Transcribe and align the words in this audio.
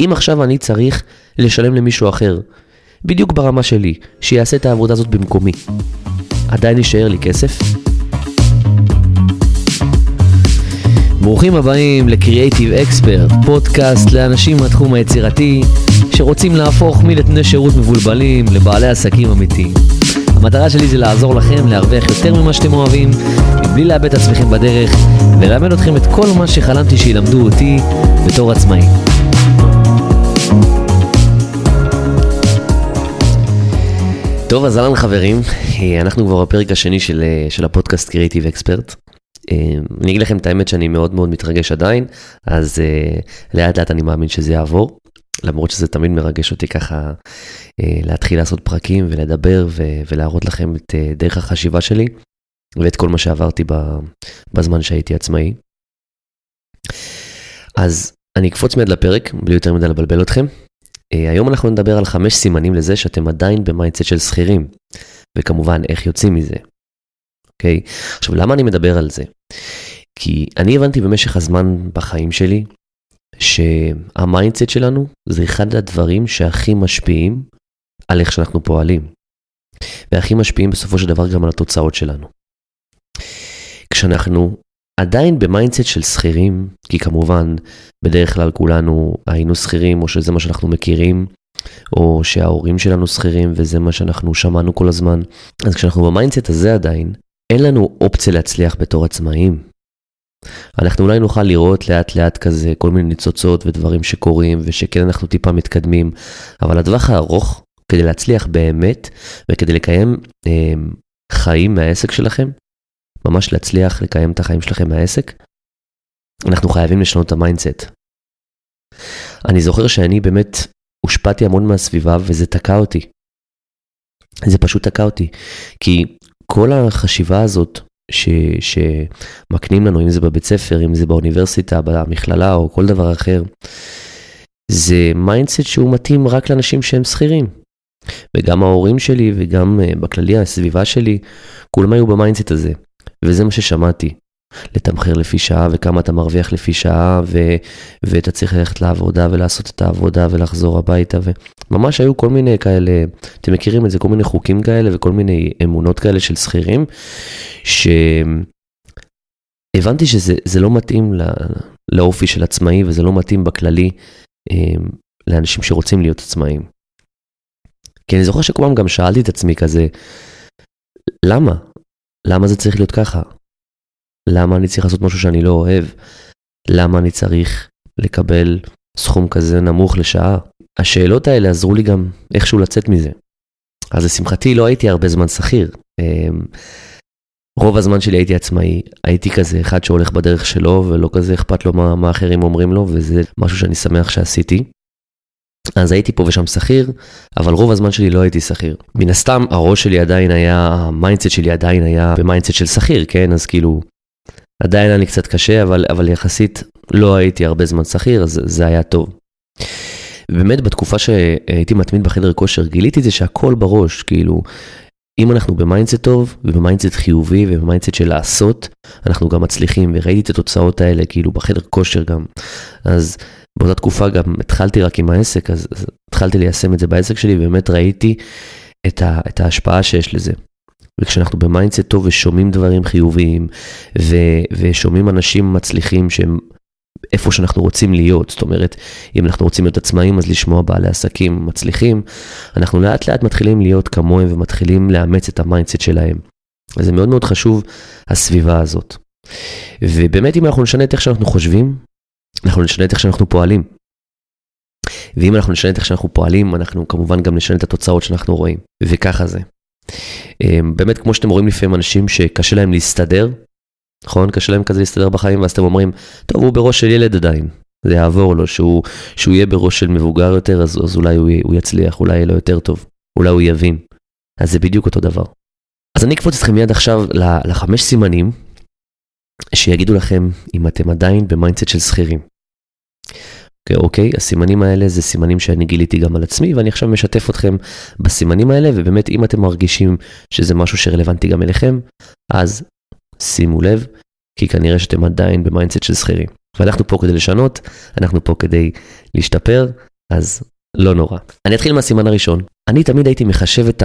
אם 0.00 0.12
עכשיו 0.12 0.44
אני 0.44 0.58
צריך 0.58 1.02
לשלם 1.38 1.74
למישהו 1.74 2.08
אחר, 2.08 2.38
בדיוק 3.04 3.32
ברמה 3.32 3.62
שלי, 3.62 3.94
שיעשה 4.20 4.56
את 4.56 4.66
העבודה 4.66 4.92
הזאת 4.92 5.06
במקומי, 5.06 5.52
עדיין 6.48 6.78
יישאר 6.78 7.08
לי 7.08 7.18
כסף? 7.18 7.58
ברוכים 11.20 11.54
הבאים 11.54 12.08
ל-Creative 12.08 12.86
Expert, 12.86 13.46
פודקאסט 13.46 14.12
לאנשים 14.12 14.56
מהתחום 14.56 14.94
היצירתי 14.94 15.62
שרוצים 16.14 16.56
להפוך 16.56 17.02
מנתני 17.02 17.44
שירות 17.44 17.76
מבולבלים 17.76 18.46
לבעלי 18.52 18.88
עסקים 18.88 19.30
אמיתיים. 19.30 19.74
המטרה 20.36 20.70
שלי 20.70 20.88
זה 20.88 20.98
לעזור 20.98 21.34
לכם 21.34 21.66
להרוויח 21.66 22.08
יותר 22.08 22.34
ממה 22.34 22.52
שאתם 22.52 22.72
אוהבים, 22.72 23.10
מבלי 23.64 23.84
לאבד 23.84 24.04
את 24.04 24.14
עצמכם 24.14 24.50
בדרך, 24.50 24.96
וללמד 25.40 25.72
אתכם 25.72 25.96
את 25.96 26.06
כל 26.06 26.26
מה 26.38 26.46
שחלמתי 26.46 26.96
שילמדו 26.96 27.42
אותי 27.42 27.76
בתור 28.26 28.52
עצמאי. 28.52 28.80
טוב, 34.48 34.64
אז 34.64 34.78
אהלן 34.78 34.94
חברים, 34.94 35.36
אנחנו 36.00 36.26
כבר 36.26 36.44
בפרק 36.44 36.70
השני 36.70 37.00
של, 37.00 37.24
של 37.48 37.64
הפודקאסט 37.64 38.10
קריאיטיב 38.10 38.46
אקספרט. 38.46 38.94
אני 40.00 40.10
אגיד 40.10 40.22
לכם 40.22 40.36
את 40.36 40.46
האמת 40.46 40.68
שאני 40.68 40.88
מאוד 40.88 41.14
מאוד 41.14 41.28
מתרגש 41.28 41.72
עדיין, 41.72 42.06
אז 42.46 42.78
לאט 43.54 43.78
לאט 43.78 43.90
אני 43.90 44.02
מאמין 44.02 44.28
שזה 44.28 44.52
יעבור. 44.52 45.00
למרות 45.44 45.70
שזה 45.70 45.86
תמיד 45.86 46.10
מרגש 46.10 46.50
אותי 46.50 46.68
ככה 46.68 47.12
אה, 47.80 48.00
להתחיל 48.02 48.38
לעשות 48.38 48.60
פרקים 48.60 49.06
ולדבר 49.10 49.66
ו- 49.68 50.02
ולהראות 50.12 50.44
לכם 50.44 50.76
את 50.76 50.94
אה, 50.94 51.12
דרך 51.16 51.36
החשיבה 51.36 51.80
שלי 51.80 52.06
ואת 52.78 52.96
כל 52.96 53.08
מה 53.08 53.18
שעברתי 53.18 53.64
בזמן 54.54 54.82
שהייתי 54.82 55.14
עצמאי. 55.14 55.54
אז 57.76 58.12
אני 58.40 58.48
אקפוץ 58.48 58.76
מיד 58.76 58.88
לפרק, 58.88 59.34
בלי 59.34 59.54
יותר 59.54 59.74
מדי 59.74 59.88
לבלבל 59.88 60.22
אתכם. 60.22 60.46
אה, 61.12 61.30
היום 61.30 61.48
אנחנו 61.48 61.70
נדבר 61.70 61.98
על 61.98 62.04
חמש 62.04 62.34
סימנים 62.34 62.74
לזה 62.74 62.96
שאתם 62.96 63.28
עדיין 63.28 63.64
ב 63.64 63.69
mindset 63.69 64.04
של 64.04 64.18
שכירים, 64.18 64.68
וכמובן 65.38 65.82
איך 65.88 66.06
יוצאים 66.06 66.34
מזה. 66.34 66.56
אוקיי? 67.48 67.80
עכשיו, 68.18 68.34
למה 68.34 68.54
אני 68.54 68.62
מדבר 68.62 68.98
על 68.98 69.10
זה? 69.10 69.22
כי 70.18 70.46
אני 70.56 70.76
הבנתי 70.76 71.00
במשך 71.00 71.36
הזמן 71.36 71.90
בחיים 71.92 72.32
שלי, 72.32 72.64
שה 73.38 73.77
mindset 73.77 74.68
שלנו 74.68 75.06
זה 75.28 75.44
אחד 75.44 75.74
הדברים 75.74 76.26
שהכי 76.26 76.74
משפיעים 76.74 77.42
על 78.08 78.20
איך 78.20 78.32
שאנחנו 78.32 78.62
פועלים. 78.62 79.12
והכי 80.12 80.34
משפיעים 80.34 80.70
בסופו 80.70 80.98
של 80.98 81.06
דבר 81.06 81.32
גם 81.32 81.44
על 81.44 81.48
התוצאות 81.50 81.94
שלנו. 81.94 82.28
כשאנחנו 83.92 84.56
עדיין 85.00 85.38
ב 85.38 85.44
mindset 85.44 85.84
של 85.84 86.02
שכירים, 86.02 86.68
כי 86.88 86.98
כמובן 86.98 87.56
בדרך 88.04 88.34
כלל 88.34 88.50
כולנו 88.50 89.14
היינו 89.26 89.54
שכירים 89.54 90.02
או 90.02 90.08
שזה 90.08 90.32
מה 90.32 90.40
שאנחנו 90.40 90.68
מכירים, 90.68 91.26
או 91.96 92.24
שההורים 92.24 92.78
שלנו 92.78 93.06
שכירים 93.06 93.52
וזה 93.56 93.78
מה 93.78 93.92
שאנחנו 93.92 94.34
שמענו 94.34 94.74
כל 94.74 94.88
הזמן, 94.88 95.20
אז 95.66 95.74
כשאנחנו 95.74 96.02
ב 96.02 96.08
mindset 96.08 96.48
הזה 96.48 96.74
עדיין, 96.74 97.12
אין 97.52 97.62
לנו 97.62 97.96
אופציה 98.00 98.32
להצליח 98.32 98.76
בתור 98.78 99.04
עצמאים. 99.04 99.62
אנחנו 100.82 101.04
אולי 101.04 101.18
נוכל 101.18 101.42
לראות 101.42 101.88
לאט 101.88 102.16
לאט 102.16 102.38
כזה 102.38 102.72
כל 102.78 102.90
מיני 102.90 103.08
ניצוצות 103.08 103.66
ודברים 103.66 104.02
שקורים 104.02 104.58
ושכן 104.62 105.04
אנחנו 105.04 105.28
טיפה 105.28 105.52
מתקדמים, 105.52 106.10
אבל 106.62 106.78
לטווח 106.78 107.10
הארוך, 107.10 107.62
כדי 107.92 108.02
להצליח 108.02 108.46
באמת 108.46 109.08
וכדי 109.50 109.72
לקיים 109.72 110.16
אה, 110.46 110.72
חיים 111.32 111.74
מהעסק 111.74 112.10
שלכם, 112.10 112.50
ממש 113.24 113.52
להצליח 113.52 114.02
לקיים 114.02 114.32
את 114.32 114.40
החיים 114.40 114.60
שלכם 114.60 114.88
מהעסק, 114.88 115.32
אנחנו 116.46 116.68
חייבים 116.68 117.00
לשנות 117.00 117.26
את 117.26 117.32
ה 117.32 117.38
mindset. 117.38 117.84
אני 119.48 119.60
זוכר 119.60 119.86
שאני 119.86 120.20
באמת 120.20 120.56
הושפעתי 121.06 121.44
המון 121.44 121.66
מהסביבה 121.66 122.16
וזה 122.20 122.46
תקע 122.46 122.76
אותי. 122.76 123.10
זה 124.46 124.58
פשוט 124.58 124.82
תקע 124.82 125.04
אותי, 125.04 125.28
כי 125.80 126.16
כל 126.46 126.72
החשיבה 126.72 127.42
הזאת 127.42 127.80
ש, 128.10 128.28
שמקנים 128.60 129.86
לנו, 129.86 130.00
אם 130.00 130.10
זה 130.10 130.20
בבית 130.20 130.44
ספר, 130.44 130.84
אם 130.84 130.94
זה 130.94 131.06
באוניברסיטה, 131.06 131.82
במכללה 131.82 132.54
או 132.54 132.72
כל 132.72 132.86
דבר 132.86 133.12
אחר, 133.12 133.42
זה 134.70 135.12
mindset 135.14 135.62
שהוא 135.62 135.94
מתאים 135.94 136.28
רק 136.28 136.50
לאנשים 136.50 136.82
שהם 136.82 137.04
שכירים. 137.04 137.46
וגם 138.36 138.62
ההורים 138.62 138.98
שלי 138.98 139.32
וגם 139.36 139.80
אה, 139.80 139.92
בכללי 140.00 140.38
הסביבה 140.38 140.84
שלי, 140.84 141.18
כולם 141.76 141.92
היו 141.92 142.06
ב 142.06 142.12
mindset 142.12 142.50
הזה. 142.50 142.72
וזה 143.24 143.44
מה 143.44 143.50
ששמעתי. 143.50 144.14
לתמחר 144.76 145.12
לפי 145.12 145.38
שעה 145.38 145.68
וכמה 145.70 146.00
אתה 146.00 146.12
מרוויח 146.12 146.52
לפי 146.52 146.72
שעה 146.72 147.20
ו... 147.26 147.38
ואתה 148.02 148.30
צריך 148.30 148.54
ללכת 148.54 148.80
לעבודה 148.80 149.28
ולעשות 149.30 149.70
את 149.70 149.82
העבודה 149.82 150.26
ולחזור 150.30 150.78
הביתה 150.78 151.18
וממש 151.70 152.00
היו 152.00 152.16
כל 152.16 152.28
מיני 152.28 152.58
כאלה, 152.58 153.04
אתם 153.40 153.52
מכירים 153.52 153.86
את 153.86 153.90
זה, 153.90 153.98
כל 153.98 154.08
מיני 154.08 154.24
חוקים 154.24 154.62
כאלה 154.62 154.90
וכל 154.94 155.12
מיני 155.12 155.50
אמונות 155.64 156.00
כאלה 156.00 156.20
של 156.20 156.36
שכירים 156.36 156.84
שהבנתי 159.74 160.06
שזה 160.06 160.60
לא 160.60 160.70
מתאים 160.70 161.14
לא... 161.14 161.24
לאופי 161.92 162.26
של 162.26 162.42
עצמאי 162.42 162.84
וזה 162.84 163.02
לא 163.02 163.12
מתאים 163.18 163.44
בכללי 163.44 163.90
אמ, 164.50 164.88
לאנשים 165.26 165.62
שרוצים 165.62 166.02
להיות 166.02 166.18
עצמאים. 166.18 166.62
כי 168.10 168.16
אני 168.16 168.24
זוכר 168.24 168.40
שכל 168.40 168.62
פעם 168.62 168.74
גם 168.74 168.88
שאלתי 168.88 169.20
את 169.20 169.28
עצמי 169.28 169.54
כזה, 169.54 169.86
למה? 171.24 171.69
למה 172.26 172.46
זה 172.48 172.56
צריך 172.56 172.76
להיות 172.76 172.90
ככה? 172.90 173.22
למה 174.28 174.56
אני 174.56 174.68
צריך 174.68 174.84
לעשות 174.84 175.00
משהו 175.00 175.18
שאני 175.18 175.42
לא 175.42 175.50
אוהב? 175.50 175.84
למה 176.68 176.98
אני 176.98 177.10
צריך 177.10 177.68
לקבל 177.98 178.58
סכום 178.96 179.28
כזה 179.28 179.60
נמוך 179.60 179.98
לשעה? 179.98 180.38
השאלות 180.78 181.28
האלה 181.28 181.50
עזרו 181.50 181.74
לי 181.74 181.82
גם 181.82 182.10
איכשהו 182.34 182.58
לצאת 182.58 182.88
מזה. 182.88 183.10
אז 183.90 184.04
לשמחתי 184.04 184.54
לא 184.54 184.64
הייתי 184.64 184.88
הרבה 184.88 185.08
זמן 185.08 185.28
שכיר. 185.28 185.70
אמ, 186.00 186.40
רוב 187.58 187.76
הזמן 187.76 188.00
שלי 188.00 188.16
הייתי 188.16 188.34
עצמאי, 188.34 188.82
הייתי 189.06 189.30
כזה 189.30 189.60
אחד 189.60 189.84
שהולך 189.84 190.10
בדרך 190.10 190.46
שלו 190.46 190.84
ולא 190.88 191.10
כזה 191.12 191.34
אכפת 191.34 191.66
לו 191.66 191.72
מה, 191.72 191.94
מה 191.94 192.10
אחרים 192.10 192.42
אומרים 192.42 192.72
לו 192.72 192.86
וזה 192.88 193.22
משהו 193.38 193.58
שאני 193.58 193.74
שמח 193.74 194.08
שעשיתי. 194.08 194.64
אז 195.76 195.92
הייתי 195.92 196.12
פה 196.12 196.22
ושם 196.26 196.46
שכיר, 196.46 196.92
אבל 197.36 197.52
רוב 197.52 197.70
הזמן 197.70 197.90
שלי 197.90 198.10
לא 198.10 198.20
הייתי 198.20 198.40
שכיר. 198.40 198.76
מן 198.94 199.10
הסתם 199.10 199.44
הראש 199.50 199.82
שלי 199.82 199.98
עדיין 199.98 200.30
היה, 200.30 200.68
ה 200.72 200.79
mindset 200.79 201.30
שלי 201.30 201.50
עדיין 201.50 201.82
היה 201.82 202.14
ב 202.18 202.22
mindset 202.22 202.52
של 202.52 202.66
שכיר, 202.66 203.04
כן? 203.08 203.32
אז 203.32 203.46
כאילו 203.46 203.80
עדיין 204.62 204.88
היה 204.88 204.96
לי 204.96 205.06
קצת 205.06 205.26
קשה, 205.26 205.62
אבל, 205.62 205.84
אבל 205.90 206.08
יחסית 206.08 206.62
לא 206.90 207.14
הייתי 207.14 207.46
הרבה 207.46 207.66
זמן 207.66 207.84
שכיר, 207.84 208.22
אז 208.22 208.40
זה 208.44 208.66
היה 208.66 208.82
טוב. 208.82 209.16
באמת 210.30 210.60
בתקופה 210.60 210.98
שהייתי 210.98 211.74
מתמיד 211.74 212.02
בחדר 212.02 212.32
כושר, 212.32 212.66
גיליתי 212.66 213.00
את 213.00 213.04
זה 213.04 213.10
שהכל 213.10 213.54
בראש, 213.54 214.02
כאילו, 214.02 214.42
אם 215.20 215.30
אנחנו 215.30 215.54
ב 215.54 215.60
mindset 215.60 216.02
טוב, 216.02 216.36
וב 216.44 216.55
mindset 216.55 216.94
חיובי, 216.94 217.46
וב 217.48 217.58
mindset 217.58 217.94
של 217.94 218.08
לעשות, 218.08 218.68
אנחנו 219.06 219.28
גם 219.28 219.42
מצליחים, 219.42 219.92
וראיתי 219.94 220.20
את 220.20 220.30
התוצאות 220.30 220.80
האלה, 220.80 221.06
כאילו, 221.06 221.32
בחדר 221.32 221.60
כושר 221.70 222.02
גם. 222.02 222.24
אז 222.84 223.16
באותה 223.58 223.74
תקופה 223.74 224.08
גם 224.08 224.34
התחלתי 224.40 224.82
רק 224.82 224.98
עם 224.98 225.10
העסק, 225.10 225.50
אז, 225.50 225.68
אז 225.70 225.86
התחלתי 226.08 226.38
ליישם 226.38 226.74
את 226.74 226.78
זה 226.78 226.86
בעסק 226.86 227.18
שלי, 227.18 227.36
ובאמת 227.36 227.70
ראיתי 227.70 228.14
את, 228.86 229.02
ה, 229.02 229.20
את 229.28 229.40
ההשפעה 229.40 229.82
שיש 229.82 230.14
לזה. 230.14 230.32
וכשאנחנו 231.00 231.38
ב 231.38 231.44
mindset 231.44 231.88
טוב 231.88 232.06
ושומעים 232.06 232.50
דברים 232.50 232.84
חיוביים, 232.84 233.48
ו, 234.02 234.16
ושומעים 234.52 235.08
אנשים 235.08 235.52
מצליחים 235.52 236.10
שהם 236.10 236.38
איפה 237.12 237.32
שאנחנו 237.32 237.62
רוצים 237.62 237.94
להיות, 237.94 238.30
זאת 238.30 238.42
אומרת, 238.42 238.76
אם 239.16 239.26
אנחנו 239.26 239.44
רוצים 239.44 239.64
להיות 239.64 239.76
עצמאים, 239.76 240.18
אז 240.18 240.28
לשמוע 240.28 240.62
בעלי 240.62 240.88
עסקים 240.88 241.46
מצליחים, 241.46 242.02
אנחנו 242.56 242.80
לאט 242.80 243.08
לאט 243.08 243.22
מתחילים 243.22 243.60
להיות 243.60 243.88
כמוהם 243.88 244.32
ומתחילים 244.32 244.90
לאמץ 244.90 245.28
את 245.28 245.40
ה 245.40 245.45
mindset 245.45 245.80
שלהם. 245.80 246.16
וזה 246.76 246.92
מאוד 246.92 247.08
מאוד 247.08 247.24
חשוב, 247.24 247.62
הסביבה 248.08 248.60
הזאת. 248.60 248.96
ובאמת, 249.82 250.36
אם 250.36 250.46
אנחנו 250.46 250.62
נשנה 250.62 250.84
את 250.84 250.92
איך 250.92 251.00
שאנחנו 251.00 251.26
חושבים, 251.26 251.76
אנחנו 252.44 252.62
נשנה 252.62 252.84
את 252.84 252.92
איך 252.92 253.00
שאנחנו 253.00 253.28
פועלים. 253.28 253.62
ואם 255.16 255.36
אנחנו 255.36 255.52
נשנה 255.52 255.70
את 255.70 255.76
איך 255.76 255.86
שאנחנו 255.86 256.14
פועלים, 256.14 256.54
אנחנו 256.54 256.88
כמובן 256.88 257.22
גם 257.22 257.36
נשנה 257.36 257.56
את 257.56 257.62
התוצאות 257.62 258.02
שאנחנו 258.02 258.36
רואים. 258.36 258.58
וככה 258.82 259.26
זה. 259.26 259.40
אמ, 260.42 260.76
באמת, 260.76 260.98
כמו 260.98 261.14
שאתם 261.14 261.30
רואים 261.30 261.46
לפעמים 261.46 261.74
אנשים 261.74 262.08
שקשה 262.08 262.56
להם 262.56 262.72
להסתדר, 262.72 263.28
נכון? 264.04 264.30
קשה 264.30 264.52
להם 264.52 264.64
כזה 264.64 264.80
להסתדר 264.80 265.08
בחיים, 265.08 265.40
ואז 265.40 265.50
אתם 265.50 265.62
אומרים, 265.62 265.92
טוב, 266.26 266.44
הוא 266.44 266.52
בראש 266.52 266.80
של 266.80 266.90
ילד 266.90 267.16
עדיין. 267.16 267.48
זה 267.86 267.94
יעבור 267.94 268.36
לו, 268.36 268.46
שהוא, 268.46 268.82
שהוא 269.16 269.34
יהיה 269.34 269.46
בראש 269.46 269.80
של 269.80 269.88
מבוגר 269.88 270.32
יותר, 270.32 270.62
אז, 270.62 270.78
אז 270.84 270.96
אולי 270.96 271.16
הוא, 271.16 271.30
הוא 271.44 271.54
יצליח, 271.54 272.00
אולי 272.00 272.14
יהיה 272.14 272.26
לו 272.26 272.34
יותר 272.34 272.60
טוב, 272.60 272.86
אולי 273.18 273.30
הוא 273.30 273.40
יבין. 273.40 273.78
אז 274.40 274.52
זה 274.52 274.58
בדיוק 274.58 274.86
אותו 274.86 275.00
דבר. 275.00 275.24
אז 275.98 276.04
אני 276.04 276.14
אקפוץ 276.14 276.36
אתכם 276.38 276.54
מיד 276.54 276.70
עכשיו 276.70 277.04
לחמש 277.44 277.82
סימנים 277.82 278.30
שיגידו 279.54 279.94
לכם 279.94 280.28
אם 280.54 280.66
אתם 280.66 280.90
עדיין 280.90 281.28
ב 281.28 281.33
mindset 281.33 281.68
של 281.68 281.78
שכירים. 281.78 282.20
אוקיי, 283.70 283.76
אוקיי, 283.76 284.10
הסימנים 284.16 284.62
האלה 284.62 284.88
זה 284.88 285.02
סימנים 285.02 285.40
שאני 285.40 285.64
גיליתי 285.64 285.98
גם 285.98 286.16
על 286.16 286.22
עצמי, 286.22 286.54
ואני 286.54 286.68
עכשיו 286.68 286.88
משתף 286.88 287.30
אתכם 287.30 287.56
בסימנים 288.00 288.50
האלה, 288.50 288.70
ובאמת 288.74 289.08
אם 289.08 289.24
אתם 289.24 289.40
מרגישים 289.40 289.96
שזה 290.34 290.54
משהו 290.54 290.78
שרלוונטי 290.78 291.28
גם 291.28 291.42
אליכם, 291.42 291.80
אז 292.32 292.62
שימו 293.20 293.60
לב, 293.60 293.86
כי 294.38 294.48
כנראה 294.48 294.78
שאתם 294.78 295.04
עדיין 295.04 295.44
ב 295.44 295.49
mindset 295.49 295.82
של 295.82 295.94
שכירים. 295.94 296.26
ואנחנו 296.58 296.86
פה 296.86 296.98
כדי 297.00 297.12
לשנות, 297.12 297.60
אנחנו 298.00 298.24
פה 298.24 298.34
כדי 298.38 298.70
להשתפר, 299.14 299.66
אז 300.12 300.42
לא 300.76 300.94
נורא. 300.94 301.18
אני 301.46 301.54
אתחיל 301.54 301.72
מהסימן 301.72 302.06
הראשון. 302.06 302.42
אני 302.68 302.84
תמיד 302.84 303.06
הייתי 303.06 303.24
מחשב 303.24 303.68
את 303.68 303.82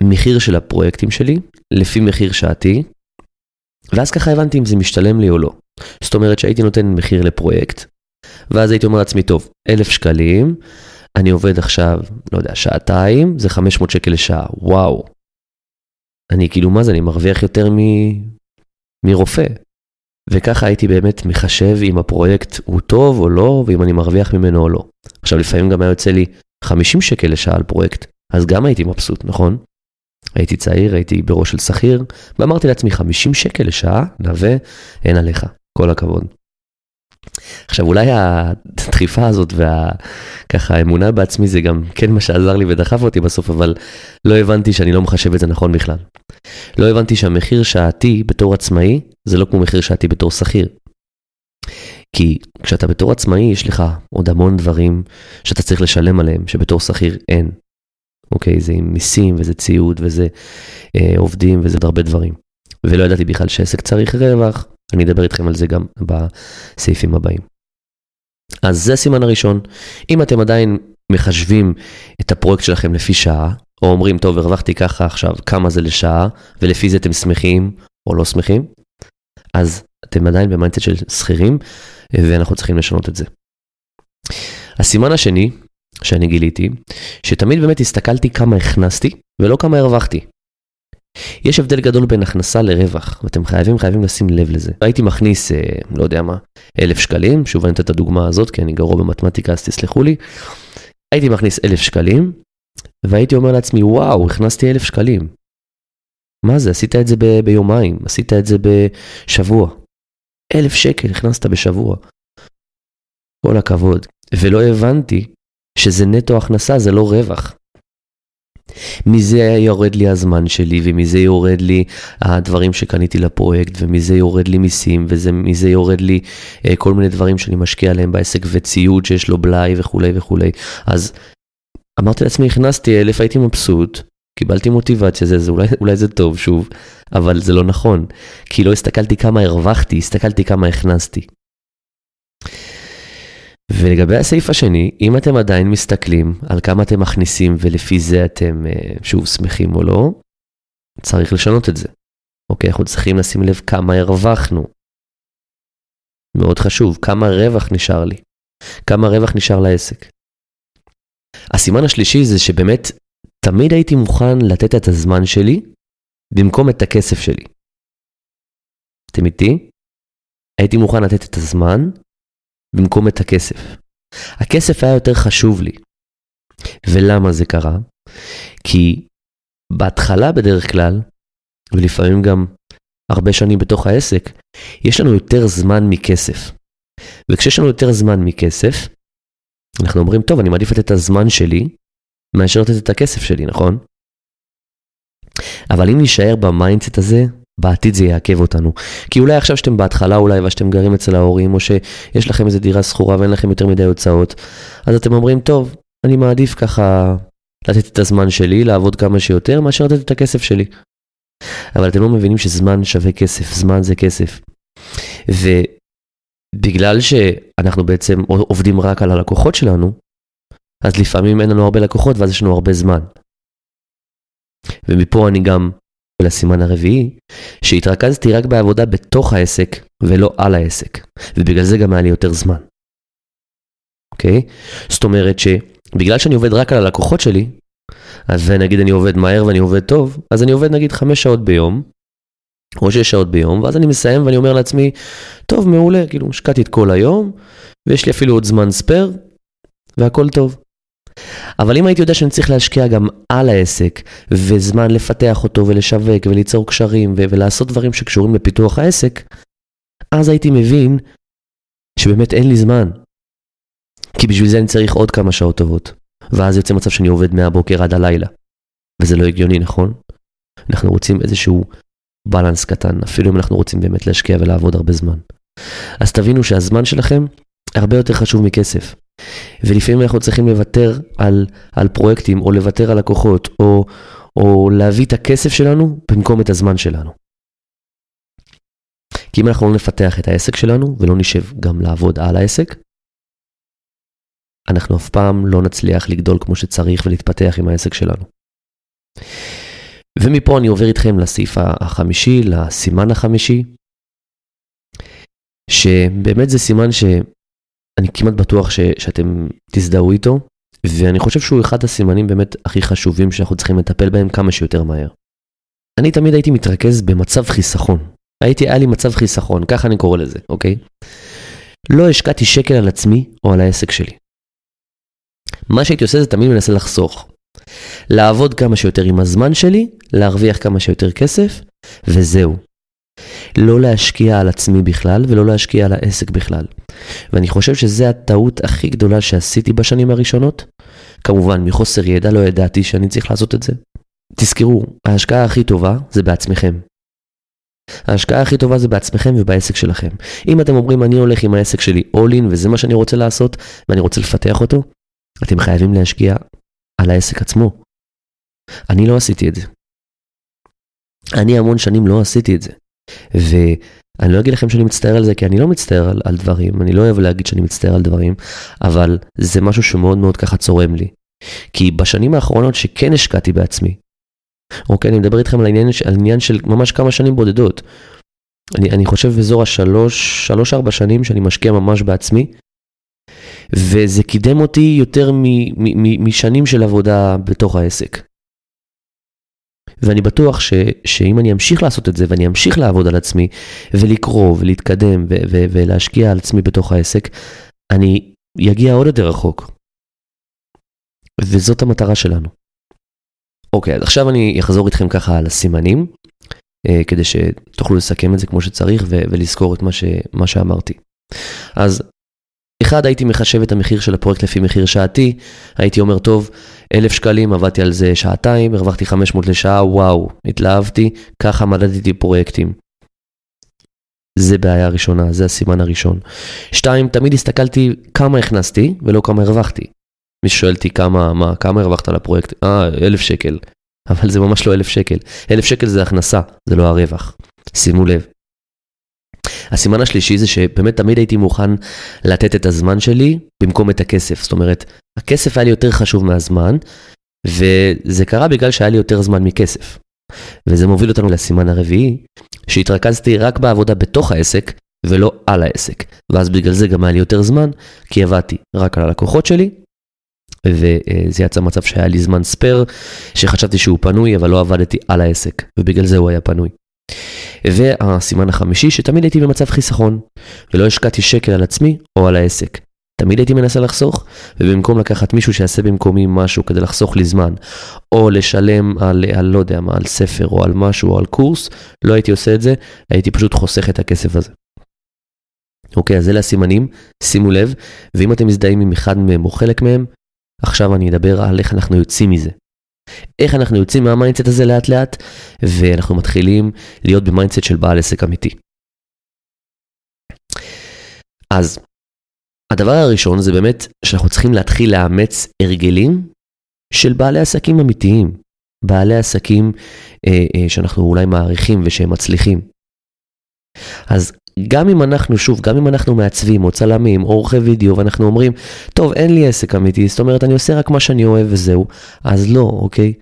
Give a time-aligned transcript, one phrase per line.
[0.00, 1.36] המחיר של הפרויקטים שלי
[1.72, 2.82] לפי מחיר שעתי,
[3.92, 5.50] ואז ככה הבנתי אם זה משתלם לי או לא.
[6.04, 7.84] זאת אומרת שהייתי נותן מחיר לפרויקט,
[8.50, 10.56] ואז הייתי אומר לעצמי, טוב, אלף שקלים,
[11.16, 12.00] אני עובד עכשיו,
[12.32, 15.04] לא יודע, שעתיים, זה 500 שקל לשעה, וואו.
[16.32, 17.68] אני כאילו, מה זה, אני מרוויח יותר.
[19.06, 19.46] מרופא.
[20.30, 24.68] וככה הייתי באמת מחשב אם הפרויקט הוא טוב או לא, ואם אני מרוויח ממנו או
[24.68, 24.84] לא.
[25.22, 26.26] עכשיו, לפעמים גם היה יוצא לי
[26.64, 29.56] 50 שקל לשעה על פרויקט, אז גם הייתי מבסוט, נכון?
[30.34, 32.04] הייתי צעיר, הייתי בראש של שכיר,
[32.38, 34.56] ואמרתי לעצמי, 50 שקל לשעה, נווה,
[35.04, 35.46] אין עליך,
[35.78, 36.24] כל הכבוד.
[37.76, 43.20] עכשיו אולי הדחיפה הזאת וככה האמונה בעצמי זה גם כן מה שעזר לי ודחף אותי
[43.20, 43.74] בסוף, אבל
[44.24, 45.96] לא הבנתי שאני לא מחשב את זה נכון בכלל.
[46.78, 50.68] לא הבנתי שהמחיר שעתי בתור עצמאי זה לא כמו מחיר שעתי בתור שכיר.
[52.16, 53.82] כי כשאתה בתור עצמאי יש לך
[54.14, 55.02] עוד המון דברים
[55.44, 57.50] שאתה צריך לשלם עליהם שבתור שכיר אין.
[58.32, 60.26] אוקיי, זה עם מיסים וזה ציוד וזה
[60.96, 62.34] אה, עובדים וזה עוד הרבה דברים.
[62.86, 67.55] ולא ידעתי בכלל שעסק צריך רווח, אני אדבר איתכם על זה גם בסעיפים הבאים.
[68.62, 69.60] אז זה הסימן הראשון.
[70.10, 70.78] אם אתם עדיין
[71.12, 71.74] מחשבים
[72.20, 73.52] את הפרויקט שלכם לפי שעה,
[73.82, 76.28] או אומרים, טוב, הרווחתי ככה עכשיו, כמה זה לשעה,
[76.62, 77.76] ולפי זה אתם שמחים
[78.08, 78.66] או לא שמחים,
[79.54, 81.58] אז אתם עדיין ב mindset של שכירים,
[82.12, 83.24] ואנחנו צריכים לשנות את זה.
[84.78, 85.50] הסימן השני
[86.02, 86.68] שאני גיליתי,
[87.26, 89.10] שתמיד באמת הסתכלתי כמה הכנסתי
[89.42, 90.20] ולא כמה הרווחתי.
[91.44, 94.72] יש הבדל גדול בין הכנסה לרווח, ואתם חייבים חייבים לשים לב לזה.
[94.80, 95.60] הייתי מכניס, אה,
[95.96, 96.36] לא יודע מה,
[96.80, 100.16] אלף שקלים, שוב אני אתן את הדוגמה הזאת, כי אני גרוע במתמטיקה אז תסלחו לי.
[101.14, 102.32] הייתי מכניס אלף שקלים,
[103.06, 105.28] והייתי אומר לעצמי, וואו, הכנסתי אלף שקלים.
[106.46, 109.70] מה זה, עשית את זה ב- ביומיים, עשית את זה בשבוע.
[110.54, 111.96] אלף שקל הכנסת בשבוע.
[113.46, 114.06] כל הכבוד.
[114.34, 115.32] ולא הבנתי
[115.78, 117.56] שזה נטו הכנסה, זה לא רווח.
[119.06, 121.84] מזה יורד לי הזמן שלי, ומזה יורד לי
[122.20, 126.20] הדברים שקניתי לפרויקט, ומזה יורד לי מיסים, ומזה יורד לי
[126.66, 130.50] אה, כל מיני דברים שאני משקיע עליהם בעסק, וציוד שיש לו בלאי וכולי וכולי.
[130.86, 131.12] אז
[132.00, 134.00] אמרתי לעצמי, הכנסתי אלף, הייתי מבסוט,
[134.38, 136.68] קיבלתי מוטיבציה, זה, זה אולי, אולי זה טוב שוב,
[137.12, 138.06] אבל זה לא נכון,
[138.44, 141.26] כי לא הסתכלתי כמה הרווחתי, הסתכלתי כמה הכנסתי.
[143.72, 148.94] ולגבי הסעיף השני, אם אתם עדיין מסתכלים על כמה אתם מכניסים ולפי זה אתם אה,
[149.02, 150.20] שוב שמחים או לא,
[151.02, 151.88] צריך לשנות את זה.
[152.52, 154.66] אוקיי, אנחנו צריכים לשים לב כמה הרווחנו.
[156.36, 158.16] מאוד חשוב, כמה רווח נשאר לי.
[158.86, 160.00] כמה רווח נשאר לעסק.
[161.54, 162.82] הסימן השלישי זה שבאמת
[163.46, 165.60] תמיד הייתי מוכן לתת את הזמן שלי
[166.34, 167.44] במקום את הכסף שלי.
[169.10, 169.70] אתם איתי?
[170.60, 171.80] הייתי מוכן לתת את הזמן
[172.76, 173.76] במקום את הכסף.
[174.14, 175.72] הכסף היה יותר חשוב לי.
[176.90, 177.78] ולמה זה קרה?
[178.64, 179.06] כי
[179.72, 181.00] בהתחלה בדרך כלל,
[181.74, 182.46] ולפעמים גם
[183.12, 184.22] הרבה שנים בתוך העסק,
[184.84, 186.52] יש לנו יותר זמן מכסף.
[187.32, 188.74] וכשיש לנו יותר זמן מכסף,
[189.82, 191.68] אנחנו אומרים, טוב, אני מעדיף לתת את הזמן שלי,
[192.36, 193.78] מאשר לתת את הכסף שלי, נכון?
[195.70, 197.22] אבל אם נישאר ב mindset הזה,
[197.60, 198.72] בעתיד זה יעכב אותנו.
[199.10, 202.82] כי אולי עכשיו שאתם בהתחלה אולי, ושאתם גרים אצל ההורים, או שיש לכם איזה דירה
[202.82, 204.34] שכורה ואין לכם יותר מדי הוצאות,
[204.86, 205.76] אז אתם אומרים, טוב,
[206.06, 207.16] אני מעדיף ככה
[207.68, 210.64] לתת את הזמן שלי, לעבוד כמה שיותר, מאשר לתת את הכסף שלי.
[211.76, 214.40] אבל אתם לא מבינים שזמן שווה כסף, זמן זה כסף.
[215.28, 219.92] ובגלל שאנחנו בעצם עובדים רק על הלקוחות שלנו,
[220.84, 223.00] אז לפעמים אין לנו הרבה לקוחות ואז יש לנו הרבה זמן.
[224.88, 225.70] ומפה אני גם
[226.22, 227.16] ולסימן הרביעי,
[227.64, 231.06] שהתרכזתי רק בעבודה בתוך העסק ולא על העסק,
[231.36, 232.60] ובגלל זה גם היה לי יותר זמן.
[234.14, 234.42] אוקיי?
[234.88, 237.46] זאת אומרת שבגלל שאני עובד רק על הלקוחות שלי,
[238.28, 241.82] אז נגיד אני עובד מהר ואני עובד טוב, אז אני עובד נגיד חמש שעות ביום,
[242.82, 244.90] או שש שעות ביום, ואז אני מסיים ואני אומר לעצמי,
[245.46, 247.32] טוב, מעולה, כאילו, השקעתי את כל היום,
[247.88, 249.12] ויש לי אפילו עוד זמן ספייר,
[249.98, 250.56] והכל טוב.
[251.58, 256.66] אבל אם הייתי יודע שאני צריך להשקיע גם על העסק, וזמן לפתח אותו ולשווק וליצור
[256.66, 259.34] קשרים ו- ולעשות דברים שקשורים לפיתוח העסק,
[260.14, 260.98] אז הייתי מבין
[261.98, 262.90] שבאמת אין לי זמן.
[264.18, 265.92] כי בשביל זה אני צריך עוד כמה שעות טובות.
[266.32, 268.26] ואז יוצא מצב שאני עובד מהבוקר עד הלילה.
[269.02, 269.94] וזה לא הגיוני, נכון?
[270.70, 271.64] אנחנו רוצים איזשהו
[272.28, 275.18] בלנס קטן, אפילו אם אנחנו רוצים באמת להשקיע ולעבוד הרבה זמן.
[276.00, 277.24] אז תבינו שהזמן שלכם
[277.74, 278.94] הרבה יותר חשוב מכסף.
[279.64, 283.84] ולפעמים אנחנו צריכים לוותר על, על פרויקטים, או לוותר על לקוחות, או,
[284.36, 287.10] או להביא את הכסף שלנו במקום את הזמן שלנו.
[289.32, 292.74] כי אם אנחנו לא נפתח את העסק שלנו, ולא נשב גם לעבוד על העסק,
[294.70, 298.24] אנחנו אף פעם לא נצליח לגדול כמו שצריך ולהתפתח עם העסק שלנו.
[300.22, 303.62] ומפה אני עובר איתכם לסעיף החמישי, לסימן החמישי,
[305.70, 306.92] שבאמת זה סימן
[308.00, 310.40] שאני כמעט בטוח ש, שאתם תזדהו איתו,
[310.86, 315.08] ואני חושב שהוא אחד הסימנים באמת הכי חשובים שאנחנו צריכים לטפל בהם כמה שיותר מהר.
[316.00, 317.98] אני תמיד הייתי מתרכז במצב חיסכון.
[318.44, 320.76] הייתי, היה לי מצב חיסכון, ככה אני קורא לזה, אוקיי?
[321.90, 324.16] לא השקעתי שקל על עצמי או על העסק שלי.
[325.68, 327.28] מה שהייתי עושה זה תמיד מנסה לחסוך.
[328.10, 331.60] לעבוד כמה שיותר עם הזמן שלי, להרוויח כמה שיותר כסף,
[332.08, 332.56] וזהו.
[333.58, 336.64] לא להשקיע על עצמי בכלל ולא להשקיע על העסק בכלל.
[337.32, 340.64] ואני חושב שזו הטעות הכי גדולה שעשיתי בשנים הראשונות.
[341.24, 343.72] כמובן, מחוסר ידע לא ידעתי שאני צריך לעשות את זה.
[344.36, 346.78] תזכרו, ההשקעה הכי טובה זה בעצמכם.
[348.04, 350.08] ההשקעה הכי טובה זה בעצמכם ובעסק שלכם.
[350.48, 353.56] אם אתם אומרים אני הולך עם העסק שלי all in וזה מה שאני רוצה לעשות
[353.88, 354.82] ואני רוצה לפתח אותו,
[355.44, 356.36] אתם חייבים להשקיע
[357.00, 357.82] על העסק עצמו.
[358.90, 359.62] אני לא עשיתי את זה.
[361.34, 362.72] אני המון שנים לא עשיתי את זה.
[364.18, 366.82] ואני לא אגיד לכם שאני מצטער על זה, כי אני לא מצטער על, על דברים,
[366.82, 368.34] אני לא אוהב להגיד שאני מצטער על דברים,
[368.82, 371.08] אבל זה משהו שמאוד מאוד ככה צורם לי.
[371.72, 373.96] כי בשנים האחרונות שכן השקעתי בעצמי,
[374.90, 377.82] אוקיי, אני מדבר איתכם על עניין, על עניין של ממש כמה שנים בודדות.
[378.78, 382.52] אני, אני חושב באזור השלוש, שלוש ארבע שנים שאני משקיע ממש בעצמי,
[383.72, 388.22] וזה קידם אותי יותר מ, מ, מ, משנים של עבודה בתוך העסק.
[390.02, 390.72] ואני בטוח ש,
[391.04, 393.48] שאם אני אמשיך לעשות את זה ואני אמשיך לעבוד על עצמי
[393.94, 397.28] ולקרוא ולהתקדם ו, ו, ולהשקיע על עצמי בתוך העסק,
[397.92, 398.32] אני
[398.70, 399.70] אגיע עוד יותר רחוק.
[401.40, 402.48] וזאת המטרה שלנו.
[403.72, 406.06] אוקיי, אז עכשיו אני אחזור איתכם ככה על הסימנים,
[406.88, 410.94] אה, כדי שתוכלו לסכם את זה כמו שצריך ו- ולזכור את מה, ש- מה שאמרתי.
[411.76, 412.02] אז
[412.82, 415.36] אחד, הייתי מחשב את המחיר של הפרויקט לפי מחיר שעתי,
[415.76, 416.50] הייתי אומר, טוב,
[416.94, 421.10] אלף שקלים, עבדתי על זה שעתיים, הרווחתי 500 לשעה, וואו, התלהבתי,
[421.42, 422.72] ככה מדדתי פרויקטים.
[424.38, 426.20] זה בעיה ראשונה, זה הסימן הראשון.
[426.72, 429.86] שתיים, תמיד הסתכלתי כמה הכנסתי ולא כמה הרווחתי.
[430.44, 432.54] מי שואל אותי כמה, מה, כמה הרווחת על הפרויקט?
[432.64, 433.58] אה, אלף שקל.
[434.08, 435.16] אבל זה ממש לא אלף שקל.
[435.50, 437.36] אלף שקל זה הכנסה, זה לא הרווח.
[437.74, 438.26] שימו לב.
[439.70, 441.70] הסימן השלישי זה שבאמת תמיד הייתי מוכן
[442.24, 444.42] לתת את הזמן שלי במקום את הכסף.
[444.42, 444.84] זאת אומרת,
[445.18, 446.76] הכסף היה לי יותר חשוב מהזמן,
[447.46, 449.98] וזה קרה בגלל שהיה לי יותר זמן מכסף.
[450.68, 452.16] וזה מוביל אותנו לסימן הרביעי,
[452.68, 454.72] שהתרכזתי רק בעבודה בתוך העסק
[455.06, 456.04] ולא על העסק.
[456.32, 457.70] ואז בגלל זה גם היה לי יותר זמן,
[458.10, 459.70] כי עבדתי רק על הלקוחות שלי,
[460.66, 462.84] וזה יצא מצב שהיה לי זמן ספייר,
[463.34, 466.68] שחשבתי שהוא פנוי, אבל לא עבדתי על העסק, ובגלל זה הוא היה פנוי.
[467.64, 470.20] והסימן החמישי, שתמיד הייתי במצב חיסכון,
[470.74, 472.78] ולא השקעתי שקל על עצמי או על העסק.
[473.20, 474.24] תמיד הייתי מנסה לחסוך,
[474.60, 477.54] ובמקום לקחת מישהו שיעשה במקומי משהו כדי לחסוך לי זמן,
[478.12, 481.70] או לשלם על, על לא יודע מה, על ספר או על משהו או על קורס,
[482.04, 482.74] לא הייתי עושה את זה,
[483.10, 484.50] הייתי פשוט חוסך את הכסף הזה.
[485.96, 486.88] אוקיי, אז אלה הסימנים,
[487.22, 487.74] שימו לב,
[488.16, 490.06] ואם אתם מזדהים עם אחד מהם או חלק מהם,
[490.62, 492.50] עכשיו אני אדבר על איך אנחנו יוצאים מזה.
[493.38, 495.22] איך אנחנו יוצאים מה mindset הזה לאט לאט,
[495.62, 496.70] ואנחנו מתחילים
[497.04, 498.50] להיות ב mindset של בעל עסק אמיתי.
[501.50, 501.78] אז
[502.72, 506.28] הדבר הראשון זה באמת שאנחנו צריכים להתחיל לאמץ הרגלים
[506.94, 508.36] של בעלי עסקים אמיתיים,
[508.84, 509.72] בעלי עסקים
[510.26, 512.60] אה, אה, שאנחנו אולי מעריכים ושהם מצליחים.
[514.06, 514.32] אז
[514.68, 518.52] גם אם אנחנו, שוב, גם אם אנחנו מעצבים או צלמים או עורכי וידאו ואנחנו אומרים,
[518.94, 521.86] טוב, אין לי עסק אמיתי, זאת אומרת, אני עושה רק מה שאני אוהב וזהו,
[522.24, 523.12] אז לא, אוקיי?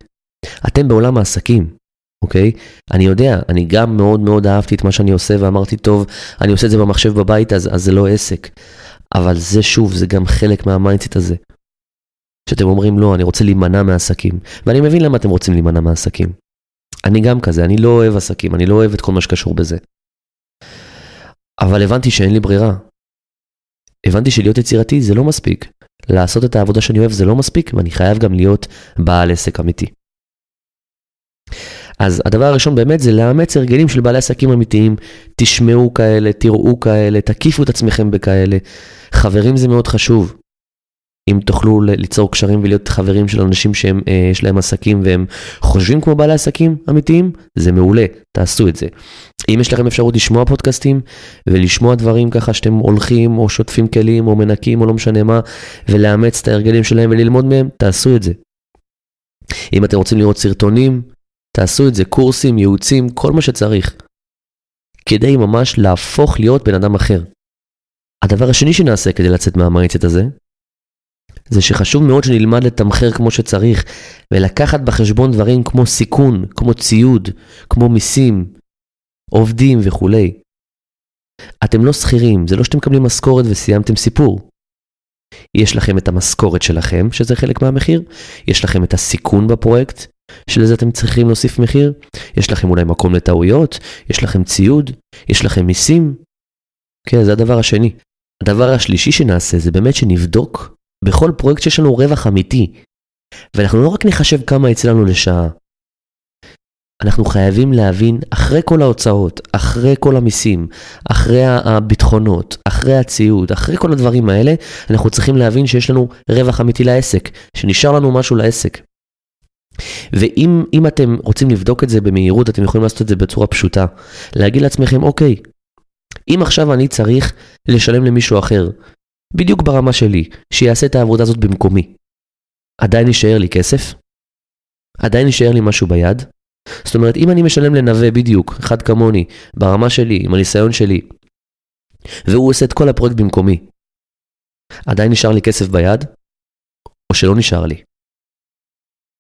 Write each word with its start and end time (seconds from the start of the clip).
אתם 0.69 0.89
בעולם 0.89 1.19
העסקים, 1.19 1.71
אוקיי? 2.25 2.53
אני 2.93 3.05
יודע, 3.05 3.41
אני 3.49 3.65
גם 3.65 3.97
מאוד 3.97 4.21
מאוד 4.21 4.47
אהבתי 4.47 4.75
את 4.75 4.85
מה 4.85 4.93
שאני 4.93 5.11
עושה 5.11 5.35
ואמרתי, 5.41 5.77
טוב, 5.77 6.07
אני 6.41 6.53
עושה 6.53 6.67
את 6.67 6.71
זה 6.71 6.79
במחשב 6.79 7.15
בבית, 7.15 7.53
אז, 7.53 7.75
אז 7.75 7.85
זה 7.85 7.93
לא 7.93 8.09
עסק. 8.09 8.49
אבל 9.15 9.39
זה 9.39 9.63
שוב, 9.63 9.95
זה 9.95 10.07
גם 10.07 10.27
חלק 10.27 10.67
מה 10.67 10.78
mindset 10.78 11.17
הזה. 11.17 11.35
שאתם 12.51 12.65
אומרים, 12.65 12.99
לא, 12.99 13.15
אני 13.15 13.23
רוצה 13.23 13.45
להימנע 13.45 13.83
מעסקים. 13.83 14.39
ואני 14.67 14.81
מבין 14.81 15.03
למה 15.03 15.17
אתם 15.17 15.31
רוצים 15.31 15.55
להימנע 15.55 15.81
מעסקים. 15.81 16.33
אני 17.05 17.21
גם 17.21 17.41
כזה, 17.41 17.65
אני 17.65 17.77
לא 17.77 17.89
אוהב 17.89 18.17
עסקים, 18.17 18.55
אני 18.55 18.67
לא 18.67 18.75
אוהב 18.75 18.95
את 18.95 19.01
כל 19.01 19.13
מה 19.13 19.21
שקשור 19.21 19.55
בזה. 19.55 19.77
אבל 21.65 21.83
הבנתי 21.83 22.11
שאין 22.11 22.33
לי 22.33 22.41
ברירה. 22.41 22.75
הבנתי 24.07 24.31
שלהיות 24.31 24.59
יצירתי 24.59 25.01
זה 25.01 25.15
לא 25.15 25.25
מספיק. 25.25 25.69
לעשות 26.11 26.45
את 26.45 26.57
העבודה 26.57 26.81
שאני 26.81 26.99
אוהב 26.99 27.13
זה 27.13 27.25
לא 27.25 27.37
מספיק, 27.37 27.71
ואני 27.75 27.91
חייב 27.91 28.19
גם 28.19 28.35
להיות 28.35 28.67
בעל 28.99 29.31
עסק 29.31 29.61
אמיתי. 29.61 29.87
אז 31.99 32.23
הדבר 32.25 32.45
הראשון 32.45 32.75
באמת 32.75 33.01
זה 33.01 33.13
לאמץ 33.13 33.57
הרגלים 33.57 33.89
של 33.89 34.01
בעלי 34.01 34.19
עסקים 34.19 34.51
אמיתיים. 34.51 34.97
תשמעו 35.37 35.95
כאלה, 35.95 36.33
תראו 36.33 36.81
כאלה, 36.81 37.21
תקיפו 37.21 37.63
את 37.63 37.69
עצמכם 37.69 38.11
בכאלה. 38.11 38.57
חברים 39.13 39.57
זה 39.57 39.69
מאוד 39.69 39.87
חשוב. 39.87 40.37
אם 41.31 41.41
תוכלו 41.47 41.81
ליצור 41.81 42.31
קשרים 42.31 42.61
ולהיות 42.63 42.89
חברים 42.89 43.29
של 43.29 43.41
אנשים 43.41 43.75
שיש 43.75 43.95
אה, 44.09 44.33
להם 44.43 44.59
עסקים 44.59 45.01
והם 45.05 45.27
חושבים 45.61 46.01
כמו 46.01 46.15
בעלי 46.15 46.33
עסקים 46.33 46.77
אמיתיים, 46.91 47.33
זה 47.59 47.73
מעולה, 47.73 48.07
תעשו 48.37 48.69
את 48.69 48.77
זה. 48.77 48.87
אם 49.49 49.59
יש 49.61 49.73
לכם 49.73 49.87
אפשרות 49.87 50.17
לשמוע 50.17 50.45
פודקאסטים 50.45 51.01
ולשמוע 51.47 51.95
דברים 51.95 52.31
ככה 52.31 52.53
שאתם 52.53 52.73
הולכים 52.73 53.39
או 53.39 53.49
שוטפים 53.49 53.89
כלים 53.89 54.27
או 54.27 54.37
מנקים 54.37 54.81
או 54.81 54.87
לא 54.87 54.95
משנה 54.95 55.23
מה, 55.23 55.41
ולאמץ 55.89 56.41
את 56.41 56.49
ההרגלים 56.49 56.85
שלהם 56.85 57.11
וללמוד 57.11 57.45
מהם, 57.45 57.69
תעשו 57.79 58.17
את 58.17 58.23
זה. 58.23 58.33
אם 59.73 59.85
אתם 59.85 59.97
רוצים 59.97 60.19
לראות 60.19 60.39
סרטונים, 60.39 61.03
תעשו 61.57 61.89
את 61.89 61.95
זה, 61.95 62.05
קורסים, 62.05 62.59
ייעוצים, 62.59 63.09
כל 63.09 63.33
מה 63.33 63.43
שצריך. 63.43 63.95
כדי 65.09 65.37
ממש 65.37 65.79
להפוך 65.79 66.41
להיות 66.41 66.69
בן 66.69 66.75
אדם 66.75 66.95
אחר. 66.95 67.23
הדבר 68.25 68.51
השני 68.51 68.73
שנעשה 68.73 69.13
כדי 69.13 69.29
לצאת 69.29 69.57
מה 69.57 69.68
mindset 69.68 70.05
הזה, 70.05 70.25
זה 71.49 71.63
שחשוב 71.63 72.03
מאוד 72.03 72.25
שנלמד 72.25 72.65
לתמחר 72.65 73.11
כמו 73.11 73.31
שצריך, 73.31 73.85
ולקחת 74.33 74.81
בחשבון 74.81 75.33
דברים 75.33 75.65
כמו 75.65 75.87
סיכון, 75.87 76.47
כמו 76.57 76.75
ציוד, 76.75 77.29
כמו 77.71 77.89
מיסים, 77.89 78.53
עובדים 79.31 79.79
וכולי. 79.83 80.41
אתם 81.65 81.85
לא 81.85 81.93
שכירים, 81.93 82.49
זה 82.49 82.57
לא 82.57 82.65
שאתם 82.65 82.79
מקבלים 82.79 83.03
משכורת 83.03 83.45
וסיימתם 83.51 83.97
סיפור. 83.97 84.49
יש 85.57 85.77
לכם 85.77 85.99
את 85.99 86.09
המשכורת 86.09 86.63
שלכם, 86.63 87.13
שזה 87.13 87.37
חלק 87.37 87.63
מהמחיר, 87.63 88.03
יש 88.49 88.65
לכם 88.65 88.85
את 88.85 88.95
הסיכון 88.95 89.47
בפרויקט, 89.47 90.07
שלזה 90.51 90.75
אתם 90.75 90.91
צריכים 90.91 91.27
להוסיף 91.27 91.59
מחיר, 91.59 91.93
יש 92.37 92.53
לכם 92.53 92.71
אולי 92.71 92.85
מקום 92.85 93.15
לטעויות, 93.15 93.79
יש 94.11 94.23
לכם 94.23 94.45
ציוד, 94.45 94.91
יש 95.29 95.45
לכם 95.45 95.67
מיסים. 95.67 96.15
כן, 97.09 97.25
זה 97.25 97.33
הדבר 97.33 97.59
השני. 97.59 97.93
הדבר 98.43 98.69
השלישי 98.71 99.13
שנעשה 99.13 99.59
זה 99.59 99.71
באמת 99.71 99.95
שנבדוק 99.95 100.77
בכל 101.05 101.33
פרויקט 101.39 101.63
שיש 101.63 101.79
לנו 101.79 101.95
רווח 101.95 102.27
אמיתי. 102.27 102.73
ואנחנו 103.57 103.83
לא 103.83 103.89
רק 103.89 104.07
נחשב 104.07 104.41
כמה 104.47 104.71
אצלנו 104.71 105.05
לשעה, 105.05 105.49
אנחנו 107.03 107.25
חייבים 107.25 107.73
להבין, 107.73 108.21
אחרי 108.31 108.61
כל 108.65 108.83
ההוצאות, 108.83 109.41
אחרי 109.53 109.95
כל 110.01 110.17
המיסים, 110.17 110.67
אחרי 111.11 111.45
הביטחונות, 111.45 112.57
אחרי 112.69 112.97
הציוד, 112.97 113.53
אחרי 113.53 113.77
כל 113.77 113.93
הדברים 113.93 114.29
האלה, 114.29 114.55
אנחנו 114.91 115.11
צריכים 115.11 115.37
להבין 115.37 115.67
שיש 115.67 115.91
לנו 115.91 116.09
רווח 116.31 116.61
אמיתי 116.61 116.85
לעסק, 116.85 117.31
שנשאר 117.57 117.93
לנו 117.93 118.13
משהו 118.13 118.37
לעסק. 118.37 118.81
ואם 120.13 120.87
אתם 120.87 121.17
רוצים 121.23 121.51
לבדוק 121.51 121.85
את 121.85 121.89
זה 121.89 122.01
במהירות, 122.01 122.49
אתם 122.49 122.63
יכולים 122.63 122.83
לעשות 122.83 123.03
את 123.03 123.09
זה 123.09 123.17
בצורה 123.17 123.47
פשוטה. 123.47 123.87
להגיד 124.37 124.63
לעצמכם, 124.63 125.03
אוקיי, 125.03 125.37
אם 126.29 126.39
עכשיו 126.43 126.73
אני 126.73 126.89
צריך 126.89 127.33
לשלם 127.69 128.05
למישהו 128.05 128.39
אחר, 128.39 128.69
בדיוק 129.37 129.63
ברמה 129.63 129.93
שלי, 129.93 130.25
שיעשה 130.53 130.87
את 130.87 130.95
העבודה 130.95 131.23
הזאת 131.23 131.37
במקומי, 131.37 131.97
עדיין 132.81 133.07
יישאר 133.07 133.39
לי 133.39 133.49
כסף? 133.49 133.95
עדיין 134.99 135.27
יישאר 135.27 135.53
לי 135.55 135.61
משהו 135.63 135.87
ביד? 135.87 136.19
זאת 136.85 136.95
אומרת, 136.95 137.17
אם 137.17 137.31
אני 137.31 137.43
משלם 137.43 137.75
לנווה 137.75 138.11
בדיוק, 138.11 138.53
אחד 138.61 138.83
כמוני, 138.83 139.25
ברמה 139.57 139.91
שלי, 139.91 140.19
עם 140.25 140.35
הניסיון 140.35 140.73
שלי, 140.73 141.01
והוא 142.29 142.51
עושה 142.51 142.65
את 142.65 142.73
כל 142.73 142.89
הפרויקט 142.89 143.17
במקומי, 143.21 143.67
עדיין 144.87 145.13
נשאר 145.13 145.31
לי 145.31 145.43
כסף 145.43 145.67
ביד? 145.69 146.05
או 147.11 147.15
שלא 147.15 147.35
נשאר 147.39 147.67
לי? 147.67 147.83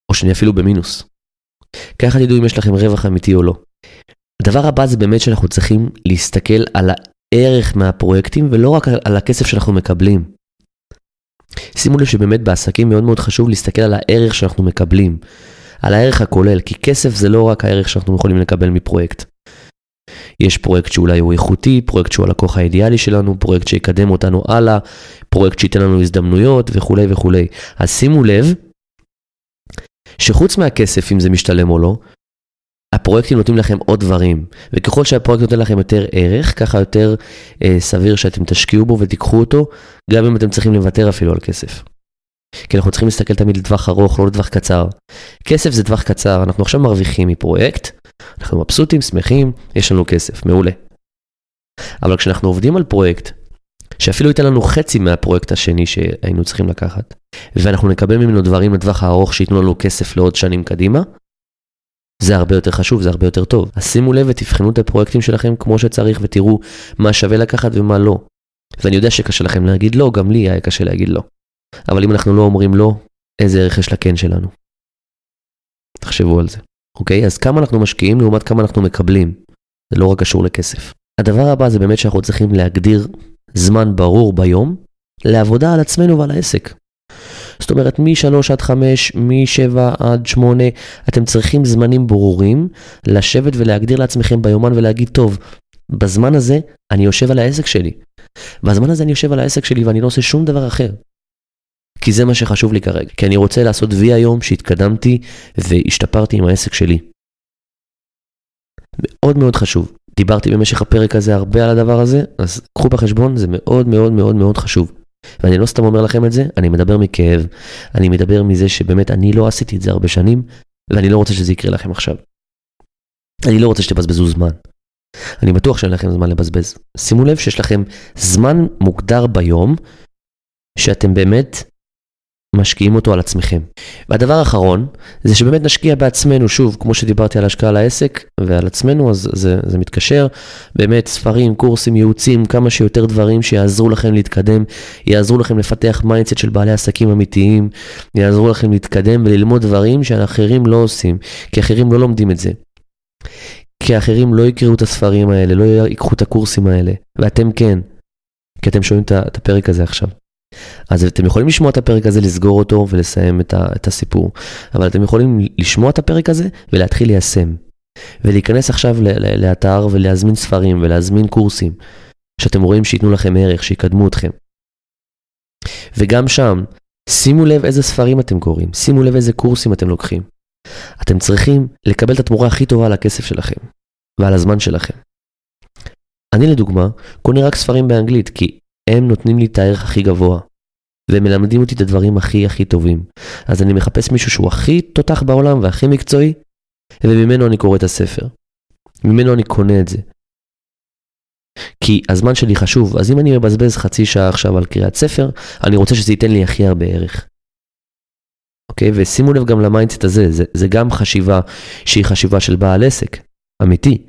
או 0.08 0.14
שאני 0.14 0.32
אפילו 0.32 0.52
במינוס? 0.52 1.02
ככה 2.02 2.18
תדעו 2.18 2.38
אם 2.38 2.44
יש 2.44 2.58
לכם 2.58 2.70
רווח 2.74 3.06
אמיתי 3.06 3.34
או 3.34 3.42
לא. 3.42 3.54
הדבר 4.42 4.68
הבא 4.68 4.86
זה 4.86 4.96
באמת 4.96 5.20
שאנחנו 5.20 5.48
צריכים 5.48 5.80
להסתכל 6.08 6.62
על 6.74 6.90
הערך 7.34 7.76
מהפרויקטים 7.76 8.48
ולא 8.50 8.70
רק 8.70 8.88
על 9.04 9.16
הכסף 9.16 9.46
שאנחנו 9.46 9.72
מקבלים. 9.72 10.24
שימו 11.76 11.98
לב 11.98 12.04
שבאמת 12.04 12.40
בעסקים 12.40 12.88
מאוד 12.88 13.04
מאוד 13.04 13.18
חשוב 13.18 13.48
להסתכל 13.48 13.82
על 13.82 13.94
הערך 13.94 14.34
שאנחנו 14.34 14.64
מקבלים. 14.64 15.18
על 15.82 15.94
הערך 15.94 16.20
הכולל, 16.20 16.60
כי 16.60 16.74
כסף 16.74 17.14
זה 17.14 17.28
לא 17.28 17.42
רק 17.42 17.64
הערך 17.64 17.88
שאנחנו 17.88 18.16
יכולים 18.16 18.36
לקבל 18.36 18.70
מפרויקט. 18.70 19.24
יש 20.40 20.58
פרויקט 20.58 20.92
שאולי 20.92 21.18
הוא 21.18 21.32
איכותי, 21.32 21.80
פרויקט 21.86 22.12
שהוא 22.12 22.26
הלקוח 22.26 22.58
האידיאלי 22.58 22.98
שלנו, 22.98 23.38
פרויקט 23.38 23.68
שיקדם 23.68 24.10
אותנו 24.10 24.42
הלאה, 24.48 24.78
פרויקט 25.28 25.58
שייתן 25.58 25.80
לנו 25.80 26.00
הזדמנויות 26.00 26.70
וכולי 26.74 27.06
וכולי. 27.12 27.46
אז 27.78 27.90
שימו 27.90 28.24
לב 28.24 28.54
שחוץ 30.18 30.58
מהכסף, 30.58 31.12
אם 31.12 31.20
זה 31.20 31.30
משתלם 31.30 31.70
או 31.70 31.78
לא, 31.78 31.96
הפרויקטים 32.94 33.38
נותנים 33.38 33.58
לכם 33.58 33.78
עוד 33.86 34.00
דברים, 34.00 34.44
וככל 34.72 35.04
שהפרויקט 35.04 35.42
נותן 35.42 35.58
לכם 35.58 35.78
יותר 35.78 36.06
ערך, 36.12 36.58
ככה 36.58 36.78
יותר 36.78 37.14
אה, 37.64 37.76
סביר 37.78 38.16
שאתם 38.16 38.44
תשקיעו 38.44 38.86
בו 38.86 38.98
ותיקחו 38.98 39.40
אותו, 39.40 39.66
גם 40.10 40.24
אם 40.24 40.36
אתם 40.36 40.50
צריכים 40.50 40.74
לוותר 40.74 41.08
אפילו 41.08 41.32
על 41.32 41.38
כסף. 41.40 41.82
כי 42.68 42.76
אנחנו 42.76 42.90
צריכים 42.90 43.08
להסתכל 43.08 43.34
תמיד 43.34 43.56
לטווח 43.56 43.88
ארוך, 43.88 44.18
לא 44.20 44.26
לטווח 44.26 44.48
קצר. 44.48 44.86
כסף 45.44 45.70
זה 45.70 45.84
טווח 45.84 46.02
קצר, 46.02 46.42
אנחנו 46.42 46.62
עכשיו 46.62 46.80
מרוויחים 46.80 47.28
מפרויקט, 47.28 48.08
אנחנו 48.40 48.60
מבסוטים, 48.60 49.00
שמחים, 49.00 49.52
יש 49.76 49.92
לנו 49.92 50.04
כסף, 50.06 50.46
מעולה. 50.46 50.70
אבל 52.02 52.16
כשאנחנו 52.16 52.48
עובדים 52.48 52.76
על 52.76 52.84
פרויקט, 52.84 53.30
שאפילו 53.98 54.30
ייתן 54.30 54.46
לנו 54.46 54.62
חצי 54.62 54.98
מהפרויקט 54.98 55.52
השני 55.52 55.86
שהיינו 55.86 56.44
צריכים 56.44 56.68
לקחת, 56.68 57.14
ואנחנו 57.56 57.88
נקבל 57.88 58.16
ממנו 58.16 58.42
דברים 58.42 58.74
לטווח 58.74 59.02
הארוך 59.02 59.34
שייתנו 59.34 59.62
לנו 59.62 59.74
כסף 59.78 60.16
לעוד 60.16 60.36
שנים 60.36 60.64
קדימה, 60.64 61.02
זה 62.24 62.36
הרבה 62.36 62.54
יותר 62.54 62.70
חשוב, 62.70 63.02
זה 63.02 63.08
הרבה 63.08 63.26
יותר 63.26 63.44
טוב. 63.44 63.70
אז 63.76 63.84
שימו 63.84 64.12
לב 64.12 64.26
ותבחנו 64.30 64.70
את 64.70 64.78
הפרויקטים 64.78 65.20
שלכם 65.20 65.56
כמו 65.56 65.78
שצריך 65.78 66.18
ותראו 66.22 66.60
מה 66.98 67.12
שווה 67.12 67.36
לקחת 67.36 67.70
ומה 67.74 67.98
לא. 67.98 68.18
ואני 68.84 68.96
יודע 68.96 69.10
שקשה 69.10 69.44
לכם 69.44 69.64
להגיד 69.64 69.94
לא, 69.94 70.10
גם 70.14 70.30
לי 70.30 70.38
היה 70.38 70.60
קשה 70.60 70.84
להגיד 70.84 71.08
לא. 71.08 71.22
אבל 71.88 72.04
אם 72.04 72.12
אנחנו 72.12 72.36
לא 72.36 72.42
אומרים 72.42 72.74
לא, 72.74 72.92
איזה 73.42 73.60
ערך 73.60 73.78
יש 73.78 73.92
לכן 73.92 74.16
שלנו? 74.16 74.48
תחשבו 76.00 76.40
על 76.40 76.48
זה. 76.48 76.58
אוקיי? 76.98 77.26
אז 77.26 77.38
כמה 77.38 77.60
אנחנו 77.60 77.80
משקיעים 77.80 78.20
לעומת 78.20 78.42
כמה 78.42 78.62
אנחנו 78.62 78.82
מקבלים. 78.82 79.34
זה 79.92 80.00
לא 80.00 80.06
רק 80.06 80.18
קשור 80.18 80.44
לכסף. 80.44 80.92
הדבר 81.20 81.46
הבא 81.46 81.68
זה 81.68 81.78
באמת 81.78 81.98
שאנחנו 81.98 82.22
צריכים 82.22 82.54
להגדיר 82.54 83.08
זמן 83.54 83.96
ברור 83.96 84.32
ביום 84.32 84.76
לעבודה 85.24 85.74
על 85.74 85.80
עצמנו 85.80 86.18
ועל 86.18 86.30
העסק. 86.30 86.74
זאת 87.64 87.70
אומרת, 87.70 87.98
מ-3 87.98 88.52
עד 88.52 88.60
5, 88.60 89.14
מ-7 89.14 89.78
עד 89.98 90.26
8, 90.26 90.64
אתם 91.08 91.24
צריכים 91.24 91.64
זמנים 91.64 92.06
ברורים 92.06 92.68
לשבת 93.06 93.52
ולהגדיר 93.56 93.98
לעצמכם 93.98 94.42
ביומן 94.42 94.72
ולהגיד, 94.72 95.08
טוב, 95.08 95.38
בזמן 95.90 96.34
הזה 96.34 96.58
אני 96.90 97.04
יושב 97.04 97.30
על 97.30 97.38
העסק 97.38 97.66
שלי. 97.66 97.90
בזמן 98.62 98.90
הזה 98.90 99.02
אני 99.02 99.12
יושב 99.12 99.32
על 99.32 99.38
העסק 99.38 99.64
שלי 99.64 99.84
ואני 99.84 100.00
לא 100.00 100.06
עושה 100.06 100.22
שום 100.22 100.44
דבר 100.44 100.66
אחר. 100.66 100.90
כי 102.00 102.12
זה 102.12 102.24
מה 102.24 102.34
שחשוב 102.34 102.72
לי 102.72 102.80
כרגע. 102.80 103.10
כי 103.16 103.26
אני 103.26 103.36
רוצה 103.36 103.62
לעשות 103.62 103.90
וי 103.92 104.12
היום 104.12 104.40
שהתקדמתי 104.40 105.18
והשתפרתי 105.58 106.36
עם 106.36 106.44
העסק 106.44 106.74
שלי. 106.74 106.98
מאוד 109.22 109.38
מאוד 109.38 109.56
חשוב. 109.56 109.92
דיברתי 110.16 110.50
במשך 110.50 110.82
הפרק 110.82 111.16
הזה 111.16 111.34
הרבה 111.34 111.64
על 111.64 111.78
הדבר 111.78 112.00
הזה, 112.00 112.22
אז 112.38 112.60
קחו 112.78 112.88
בחשבון, 112.88 113.36
זה 113.36 113.46
מאוד 113.50 113.88
מאוד 113.88 114.12
מאוד 114.12 114.36
מאוד 114.36 114.58
חשוב. 114.58 114.92
ואני 115.42 115.58
לא 115.58 115.66
סתם 115.66 115.84
אומר 115.84 116.02
לכם 116.02 116.24
את 116.24 116.32
זה, 116.32 116.44
אני 116.56 116.68
מדבר 116.68 116.98
מכאב, 116.98 117.46
אני 117.94 118.08
מדבר 118.08 118.42
מזה 118.42 118.68
שבאמת 118.68 119.10
אני 119.10 119.32
לא 119.32 119.48
עשיתי 119.48 119.76
את 119.76 119.82
זה 119.82 119.90
הרבה 119.90 120.08
שנים, 120.08 120.42
ואני 120.92 121.08
לא 121.08 121.16
רוצה 121.16 121.34
שזה 121.34 121.52
יקרה 121.52 121.70
לכם 121.70 121.90
עכשיו. 121.90 122.16
אני 123.48 123.58
לא 123.58 123.66
רוצה 123.66 123.82
שתבזבזו 123.82 124.26
זמן. 124.26 124.50
אני 125.42 125.52
בטוח 125.52 125.78
שאין 125.78 125.92
לכם 125.92 126.10
זמן 126.10 126.30
לבזבז. 126.30 126.78
שימו 126.96 127.24
לב 127.24 127.36
שיש 127.36 127.60
לכם 127.60 127.82
זמן 128.16 128.66
מוגדר 128.80 129.26
ביום, 129.26 129.76
שאתם 130.78 131.14
באמת 131.14 131.56
משקיעים 132.54 132.94
אותו 132.94 133.12
על 133.12 133.20
עצמכם. 133.20 133.60
והדבר 134.08 134.34
האחרון, 134.34 134.86
זה 135.24 135.34
שבאמת 135.34 135.62
נשקיע 135.62 135.94
בעצמנו, 135.94 136.48
שוב, 136.48 136.76
כמו 136.80 136.94
שדיברתי 136.94 137.38
על 137.38 137.44
השקעה 137.44 137.70
על 137.70 137.76
העסק 137.76 138.24
ועל 138.40 138.66
עצמנו, 138.66 139.10
אז 139.10 139.28
זה, 139.32 139.60
זה 139.66 139.78
מתקשר. 139.78 140.26
באמת, 140.76 141.08
ספרים, 141.08 141.54
קורסים, 141.54 141.96
ייעוצים, 141.96 142.46
כמה 142.46 142.70
שיותר 142.70 143.06
דברים 143.06 143.42
שיעזרו 143.42 143.88
לכם 143.88 144.14
להתקדם, 144.14 144.64
יעזרו 145.06 145.38
לכם 145.38 145.58
לפתח 145.58 146.02
mindset 146.04 146.38
של 146.38 146.48
בעלי 146.48 146.72
עסקים 146.72 147.10
אמיתיים, 147.10 147.68
יעזרו 148.14 148.48
לכם 148.48 148.72
להתקדם 148.72 149.22
וללמוד 149.26 149.62
דברים 149.62 150.04
שאחרים 150.04 150.66
לא 150.66 150.76
עושים, 150.76 151.18
כי 151.52 151.60
אחרים 151.60 151.92
לא 151.92 152.00
לומדים 152.00 152.30
את 152.30 152.38
זה. 152.38 152.50
כי 153.82 153.94
האחרים 153.94 154.34
לא 154.34 154.42
יקראו 154.42 154.74
את 154.74 154.82
הספרים 154.82 155.30
האלה, 155.30 155.54
לא 155.54 155.64
ייקחו 155.64 156.14
את 156.14 156.22
הקורסים 156.22 156.66
האלה, 156.66 156.92
ואתם 157.18 157.52
כן, 157.52 157.78
כי 158.62 158.70
אתם 158.70 158.82
שומעים 158.82 159.04
את 159.12 159.36
הפרק 159.36 159.68
הזה 159.68 159.82
עכשיו. 159.82 160.08
אז 160.90 161.04
אתם 161.04 161.26
יכולים 161.26 161.48
לשמוע 161.48 161.70
את 161.70 161.76
הפרק 161.76 162.06
הזה, 162.06 162.20
לסגור 162.20 162.58
אותו 162.58 162.86
ולסיים 162.88 163.40
את, 163.40 163.54
ה, 163.54 163.66
את 163.76 163.86
הסיפור. 163.86 164.30
אבל 164.74 164.86
אתם 164.86 165.02
יכולים 165.02 165.38
לשמוע 165.58 165.90
את 165.90 165.98
הפרק 165.98 166.28
הזה 166.28 166.48
ולהתחיל 166.72 167.08
ליישם. 167.08 167.54
ולהיכנס 168.24 168.70
עכשיו 168.70 168.96
לאתר 169.36 169.88
ולהזמין 169.90 170.34
ספרים 170.34 170.82
ולהזמין 170.82 171.28
קורסים, 171.28 171.72
שאתם 172.40 172.62
רואים 172.62 172.84
שייתנו 172.84 173.12
לכם 173.12 173.36
ערך, 173.36 173.64
שיקדמו 173.64 174.08
אתכם. 174.08 174.30
וגם 175.98 176.28
שם, 176.28 176.64
שימו 177.08 177.44
לב 177.44 177.64
איזה 177.64 177.82
ספרים 177.82 178.20
אתם 178.20 178.40
קוראים, 178.40 178.72
שימו 178.72 179.02
לב 179.02 179.14
איזה 179.14 179.32
קורסים 179.32 179.72
אתם 179.72 179.88
לוקחים. 179.88 180.22
אתם 181.02 181.18
צריכים 181.18 181.68
לקבל 181.86 182.14
את 182.14 182.20
התמורה 182.20 182.46
הכי 182.46 182.66
טובה 182.66 182.86
על 182.86 182.92
הכסף 182.92 183.24
שלכם 183.24 183.60
ועל 184.20 184.34
הזמן 184.34 184.60
שלכם. 184.60 184.94
אני 186.34 186.46
לדוגמה, 186.46 186.88
קונה 187.22 187.46
רק 187.46 187.54
ספרים 187.54 187.88
באנגלית, 187.88 188.28
כי 188.28 188.58
הם 188.90 189.08
נותנים 189.08 189.38
לי 189.38 189.46
את 189.46 189.58
הערך 189.58 189.84
הכי 189.84 190.02
גבוה. 190.02 190.40
והם 191.10 191.24
מלמדים 191.24 191.60
אותי 191.60 191.74
את 191.74 191.80
הדברים 191.80 192.16
הכי 192.16 192.46
הכי 192.46 192.64
טובים. 192.64 193.04
אז 193.46 193.62
אני 193.62 193.72
מחפש 193.72 194.10
מישהו 194.10 194.30
שהוא 194.30 194.48
הכי 194.48 194.82
תותח 194.82 195.22
בעולם 195.22 195.62
והכי 195.62 195.86
מקצועי, 195.86 196.32
וממנו 197.04 197.46
אני 197.46 197.56
קורא 197.56 197.76
את 197.76 197.82
הספר. 197.82 198.28
ממנו 199.04 199.34
אני 199.34 199.42
קונה 199.42 199.80
את 199.80 199.88
זה. 199.88 199.98
כי 201.84 202.02
הזמן 202.08 202.34
שלי 202.34 202.56
חשוב, 202.56 202.96
אז 202.96 203.10
אם 203.10 203.18
אני 203.18 203.38
מבזבז 203.38 203.76
חצי 203.76 204.06
שעה 204.06 204.28
עכשיו 204.28 204.58
על 204.58 204.66
קריאת 204.66 204.94
ספר, 204.94 205.30
אני 205.66 205.76
רוצה 205.76 205.94
שזה 205.94 206.12
ייתן 206.12 206.30
לי 206.30 206.44
הכי 206.44 206.66
הרבה 206.66 206.86
ערך. 206.86 207.28
אוקיי? 208.70 208.90
ושימו 208.94 209.32
לב 209.32 209.44
גם 209.44 209.60
ל 209.60 209.66
mindset 209.66 210.04
הזה, 210.04 210.30
זה, 210.30 210.44
זה 210.54 210.66
גם 210.68 210.90
חשיבה 210.90 211.40
שהיא 211.84 212.04
חשיבה 212.04 212.40
של 212.40 212.56
בעל 212.56 212.84
עסק, 212.84 213.16
אמיתי. 213.62 214.06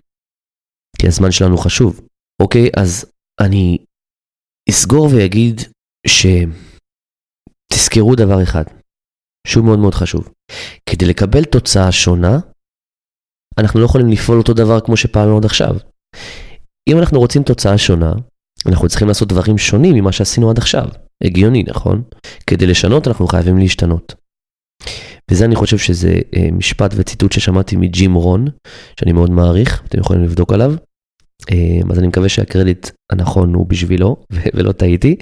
כי 0.98 1.08
הזמן 1.08 1.32
שלנו 1.32 1.58
חשוב. 1.58 2.02
אוקיי? 2.42 2.70
אז 2.78 3.12
אני 3.40 3.78
אסגור 4.70 5.10
ואגיד 5.14 5.62
תזכרו 7.74 8.16
דבר 8.16 8.44
אחד, 8.44 8.64
שהוא 9.48 9.66
מאוד 9.66 9.80
מאוד 9.80 9.94
חשוב. 9.94 10.30
כדי 10.90 11.06
לקבל 11.06 11.44
תוצאה 11.44 11.92
שונה, 11.92 12.40
אנחנו 13.58 13.80
לא 13.80 13.86
יכולים 13.86 14.10
לפעול 14.10 14.38
אותו 14.38 14.54
דבר 14.54 14.80
כמו 14.80 14.98
שפעלנו 14.98 15.38
עד 15.38 15.46
עכשיו. 15.46 15.76
אם 16.90 17.00
אנחנו 17.00 17.20
רוצים 17.20 17.44
תוצאה 17.44 17.78
שונה, 17.78 18.14
אנחנו 18.66 18.88
צריכים 18.88 19.08
לעשות 19.08 19.28
דברים 19.28 19.58
שונים 19.58 19.96
ממה 19.96 20.12
שעשינו 20.12 20.50
עד 20.50 20.58
עכשיו. 20.58 20.88
הגיוני, 21.24 21.64
נכון? 21.68 22.04
כדי 22.48 22.66
לשנות 22.68 23.08
אנחנו 23.08 23.28
חייבים 23.28 23.58
להשתנות. 23.58 24.16
וזה 25.32 25.46
אני 25.46 25.56
חושב 25.56 25.78
שזה 25.78 26.14
אה, 26.36 26.52
משפט 26.52 26.92
וציטוט 26.96 27.32
ששמעתי 27.32 27.76
מג'ים 27.76 28.14
רון, 28.14 28.46
שאני 29.00 29.14
מאוד 29.14 29.30
מעריך, 29.30 29.84
אתם 29.88 30.00
יכולים 30.00 30.24
לבדוק 30.24 30.54
עליו. 30.54 30.74
אה, 31.52 31.80
אז 31.92 32.00
אני 32.00 32.08
מקווה 32.08 32.30
שהקרדיט 32.30 32.90
הנכון 33.12 33.54
הוא 33.54 33.66
בשבילו, 33.68 34.16
ולא 34.56 34.72
טעיתי, 34.72 35.16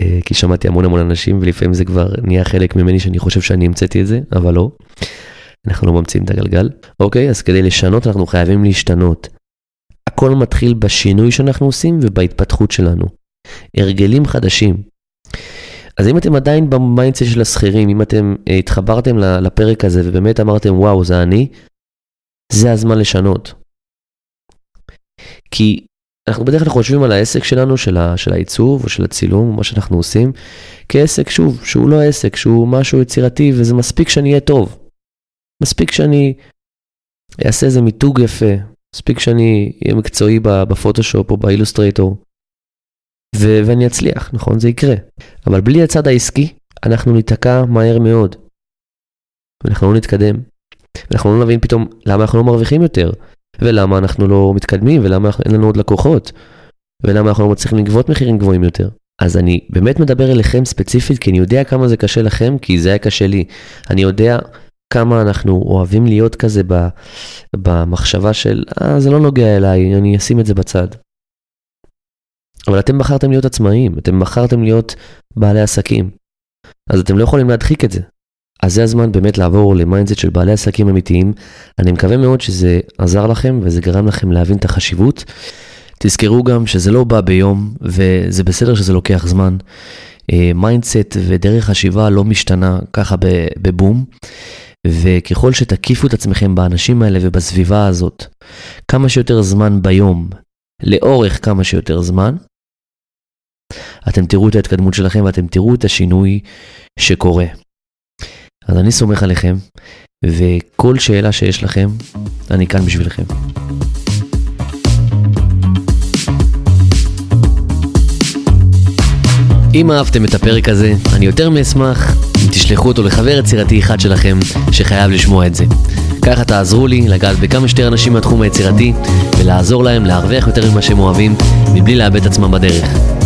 אה, 0.00 0.18
כי 0.24 0.34
שמעתי 0.34 0.68
המון 0.68 0.84
המון 0.84 1.00
אנשים, 1.00 1.38
ולפעמים 1.42 1.74
זה 1.74 1.84
כבר 1.84 2.12
נהיה 2.22 2.44
חלק 2.44 2.76
ממני 2.76 3.00
שאני 3.00 3.18
חושב 3.18 3.40
שאני 3.40 3.66
המצאתי 3.66 4.00
את 4.00 4.06
זה, 4.06 4.20
אבל 4.32 4.54
לא. 4.54 4.70
אנחנו 5.66 5.86
לא 5.86 5.92
ממציאים 5.92 6.24
את 6.24 6.30
הגלגל. 6.30 6.70
אוקיי, 7.00 7.30
אז 7.30 7.42
כדי 7.42 7.62
לשנות 7.62 8.06
אנחנו 8.06 8.26
חייבים 8.26 8.64
להשתנות. 8.64 9.28
הכל 10.08 10.30
מתחיל 10.30 10.74
בשינוי 10.74 11.30
שאנחנו 11.30 11.66
עושים 11.66 11.98
ובהתפתחות 12.02 12.70
שלנו. 12.70 13.04
הרגלים 13.76 14.26
חדשים. 14.26 14.82
אז 15.98 16.08
אם 16.08 16.18
אתם 16.18 16.34
עדיין 16.34 16.70
ב 16.70 16.77
mindset 16.77 17.24
של 17.24 17.40
השכירים, 17.40 17.88
אם 17.88 18.02
אתם 18.02 18.34
uh, 18.38 18.52
התחברתם 18.52 19.18
לפרק 19.18 19.84
הזה 19.84 20.02
ובאמת 20.04 20.40
אמרתם 20.40 20.78
וואו 20.78 21.04
זה 21.04 21.22
אני, 21.22 21.48
זה 22.52 22.72
הזמן 22.72 22.98
לשנות. 22.98 23.63
כי 25.50 25.86
אנחנו 26.28 26.44
בדרך 26.44 26.62
כלל 26.62 26.72
חושבים 26.72 27.02
על 27.02 27.12
העסק 27.12 27.44
שלנו, 27.44 27.76
של, 27.76 27.96
ה, 27.96 28.16
של 28.16 28.32
העיצוב 28.32 28.84
או 28.84 28.88
של 28.88 29.04
הצילום, 29.04 29.56
מה 29.56 29.64
שאנחנו 29.64 29.96
עושים, 29.96 30.32
כעסק 30.88 31.30
שוב, 31.30 31.64
שהוא 31.64 31.88
לא 31.88 32.02
עסק, 32.02 32.36
שהוא 32.36 32.68
משהו 32.68 33.00
יצירתי 33.00 33.52
וזה 33.52 33.74
מספיק 33.74 34.08
שאני 34.08 34.28
אהיה 34.28 34.40
טוב. 34.40 34.78
מספיק 35.62 35.90
שאני 35.90 36.34
אעשה 37.46 37.66
איזה 37.66 37.82
מיתוג 37.82 38.18
יפה, 38.18 38.54
מספיק 38.94 39.18
שאני 39.18 39.72
אהיה 39.84 39.94
מקצועי 39.94 40.40
בפוטושופ 40.40 41.30
או 41.30 41.36
באילוסטרייטור, 41.36 42.16
ו- 43.36 43.60
ואני 43.66 43.86
אצליח, 43.86 44.30
נכון? 44.34 44.60
זה 44.60 44.68
יקרה. 44.68 44.94
אבל 45.46 45.60
בלי 45.60 45.82
הצד 45.82 46.06
העסקי, 46.06 46.54
אנחנו 46.86 47.12
ניתקע 47.12 47.64
מהר 47.64 47.98
מאוד. 47.98 48.36
ואנחנו 49.64 49.92
לא 49.92 49.98
נתקדם. 49.98 50.36
ואנחנו 51.10 51.38
לא 51.38 51.44
נבין 51.44 51.60
פתאום 51.60 51.86
למה 52.06 52.22
אנחנו 52.22 52.38
לא 52.38 52.44
מרוויחים 52.44 52.82
יותר, 52.82 53.10
ולמה 53.58 53.98
אנחנו 53.98 54.28
לא 54.28 54.52
מתקדמים, 54.54 55.00
ולמה 55.04 55.30
אין 55.44 55.54
לנו 55.54 55.66
עוד 55.66 55.76
לקוחות, 55.76 56.32
ולמה 57.02 57.28
אנחנו 57.28 57.44
לא 57.44 57.50
מצליחים 57.50 57.78
לגבות 57.78 58.08
מחירים 58.08 58.38
גבוהים 58.38 58.64
יותר. 58.64 58.88
אז 59.20 59.36
אני 59.36 59.60
באמת 59.70 60.00
מדבר 60.00 60.32
אליכם 60.32 60.64
ספציפית, 60.64 61.18
כי 61.18 61.30
אני 61.30 61.38
יודע 61.38 61.64
כמה 61.64 61.88
זה 61.88 61.96
קשה 61.96 62.22
לכם, 62.22 62.58
כי 62.58 62.80
זה 62.80 62.88
היה 62.88 62.98
קשה 62.98 63.26
לי. 63.26 63.44
אני 63.90 64.02
יודע 64.02 64.38
כמה 64.92 65.22
אנחנו 65.22 65.52
אוהבים 65.52 66.06
להיות 66.06 66.36
כזה 66.36 66.62
במחשבה 67.56 68.32
של, 68.32 68.64
אה, 68.82 69.00
זה 69.00 69.10
לא 69.10 69.20
נוגע 69.20 69.56
אליי, 69.56 69.94
אני 69.94 70.16
אשים 70.16 70.40
את 70.40 70.46
זה 70.46 70.54
בצד. 70.54 70.88
אבל 72.68 72.78
אתם 72.78 72.98
בחרתם 72.98 73.30
להיות 73.30 73.44
עצמאיים, 73.44 73.98
אתם 73.98 74.20
בחרתם 74.20 74.62
להיות 74.62 74.94
בעלי 75.36 75.60
עסקים. 75.60 76.10
אז 76.90 77.00
אתם 77.00 77.18
לא 77.18 77.24
יכולים 77.24 77.48
להדחיק 77.48 77.84
את 77.84 77.90
זה. 77.90 78.00
אז 78.64 78.74
זה 78.74 78.82
הזמן 78.82 79.12
באמת 79.12 79.38
לעבור 79.38 79.76
ל 79.76 79.81
mindset 79.81 80.18
של 80.18 80.30
בעלי 80.30 80.52
עסקים 80.52 80.88
אמיתיים. 80.88 81.32
אני 81.78 81.92
מקווה 81.92 82.16
מאוד 82.16 82.40
שזה 82.40 82.80
עזר 82.98 83.26
לכם 83.26 83.60
וזה 83.62 83.80
גרם 83.80 84.06
לכם 84.06 84.32
להבין 84.32 84.56
את 84.56 84.64
החשיבות. 84.64 85.24
תזכרו 86.00 86.42
גם 86.42 86.66
שזה 86.66 86.90
לא 86.90 87.04
בא 87.04 87.20
ביום 87.20 87.74
וזה 87.80 88.44
בסדר 88.44 88.74
שזה 88.74 88.92
לוקח 88.92 89.26
זמן. 89.26 89.56
mindset 90.54 91.16
אה, 91.16 91.22
ודרך 91.28 91.64
חשיבה 91.64 92.10
לא 92.10 92.24
משתנה 92.24 92.78
ככה 92.92 93.16
בבום. 93.62 94.04
וככל 94.86 95.52
שתקיפו 95.52 96.06
את 96.06 96.14
עצמכם 96.14 96.54
באנשים 96.54 97.02
האלה 97.02 97.18
ובסביבה 97.22 97.86
הזאת 97.86 98.24
כמה 98.88 99.08
שיותר 99.08 99.42
זמן 99.42 99.82
ביום, 99.82 100.28
לאורך 100.82 101.44
כמה 101.44 101.64
שיותר 101.64 102.02
זמן, 102.02 102.36
אתם 104.08 104.26
תראו 104.26 104.48
את 104.48 104.54
ההתקדמות 104.54 104.94
שלכם 104.94 105.24
ואתם 105.24 105.46
תראו 105.46 105.74
את 105.74 105.84
השינוי 105.84 106.40
שקורה. 106.98 107.63
אז 108.68 108.76
אני 108.76 108.92
סומך 108.92 109.22
עליכם, 109.22 109.56
וכל 110.24 110.98
שאלה 110.98 111.32
שיש 111.32 111.62
לכם, 111.62 111.88
אני 112.50 112.66
כאן 112.66 112.84
בשבילכם. 112.84 113.22
אם 119.74 119.90
אהבתם 119.90 120.24
את 120.24 120.34
הפרק 120.34 120.68
הזה, 120.68 120.94
אני 121.12 121.26
יותר 121.26 121.50
מאשמח 121.50 122.16
אם 122.44 122.50
תשלחו 122.50 122.88
אותו 122.88 123.02
לחבר 123.02 123.38
יצירתי 123.38 123.78
אחד 123.78 124.00
שלכם 124.00 124.38
שחייב 124.72 125.10
לשמוע 125.10 125.46
את 125.46 125.54
זה. 125.54 125.64
ככה 126.22 126.44
תעזרו 126.44 126.86
לי 126.86 127.08
לגעת 127.08 127.38
בכמה 127.38 127.68
שיותר 127.68 127.88
אנשים 127.88 128.12
מהתחום 128.12 128.42
היצירתי 128.42 128.92
ולעזור 129.38 129.84
להם 129.84 130.04
להרוויח 130.04 130.46
יותר 130.46 130.70
ממה 130.70 130.82
שהם 130.82 130.98
אוהבים 130.98 131.34
מבלי 131.74 131.96
לאבד 131.96 132.26
עצמם 132.26 132.50
בדרך. 132.50 133.23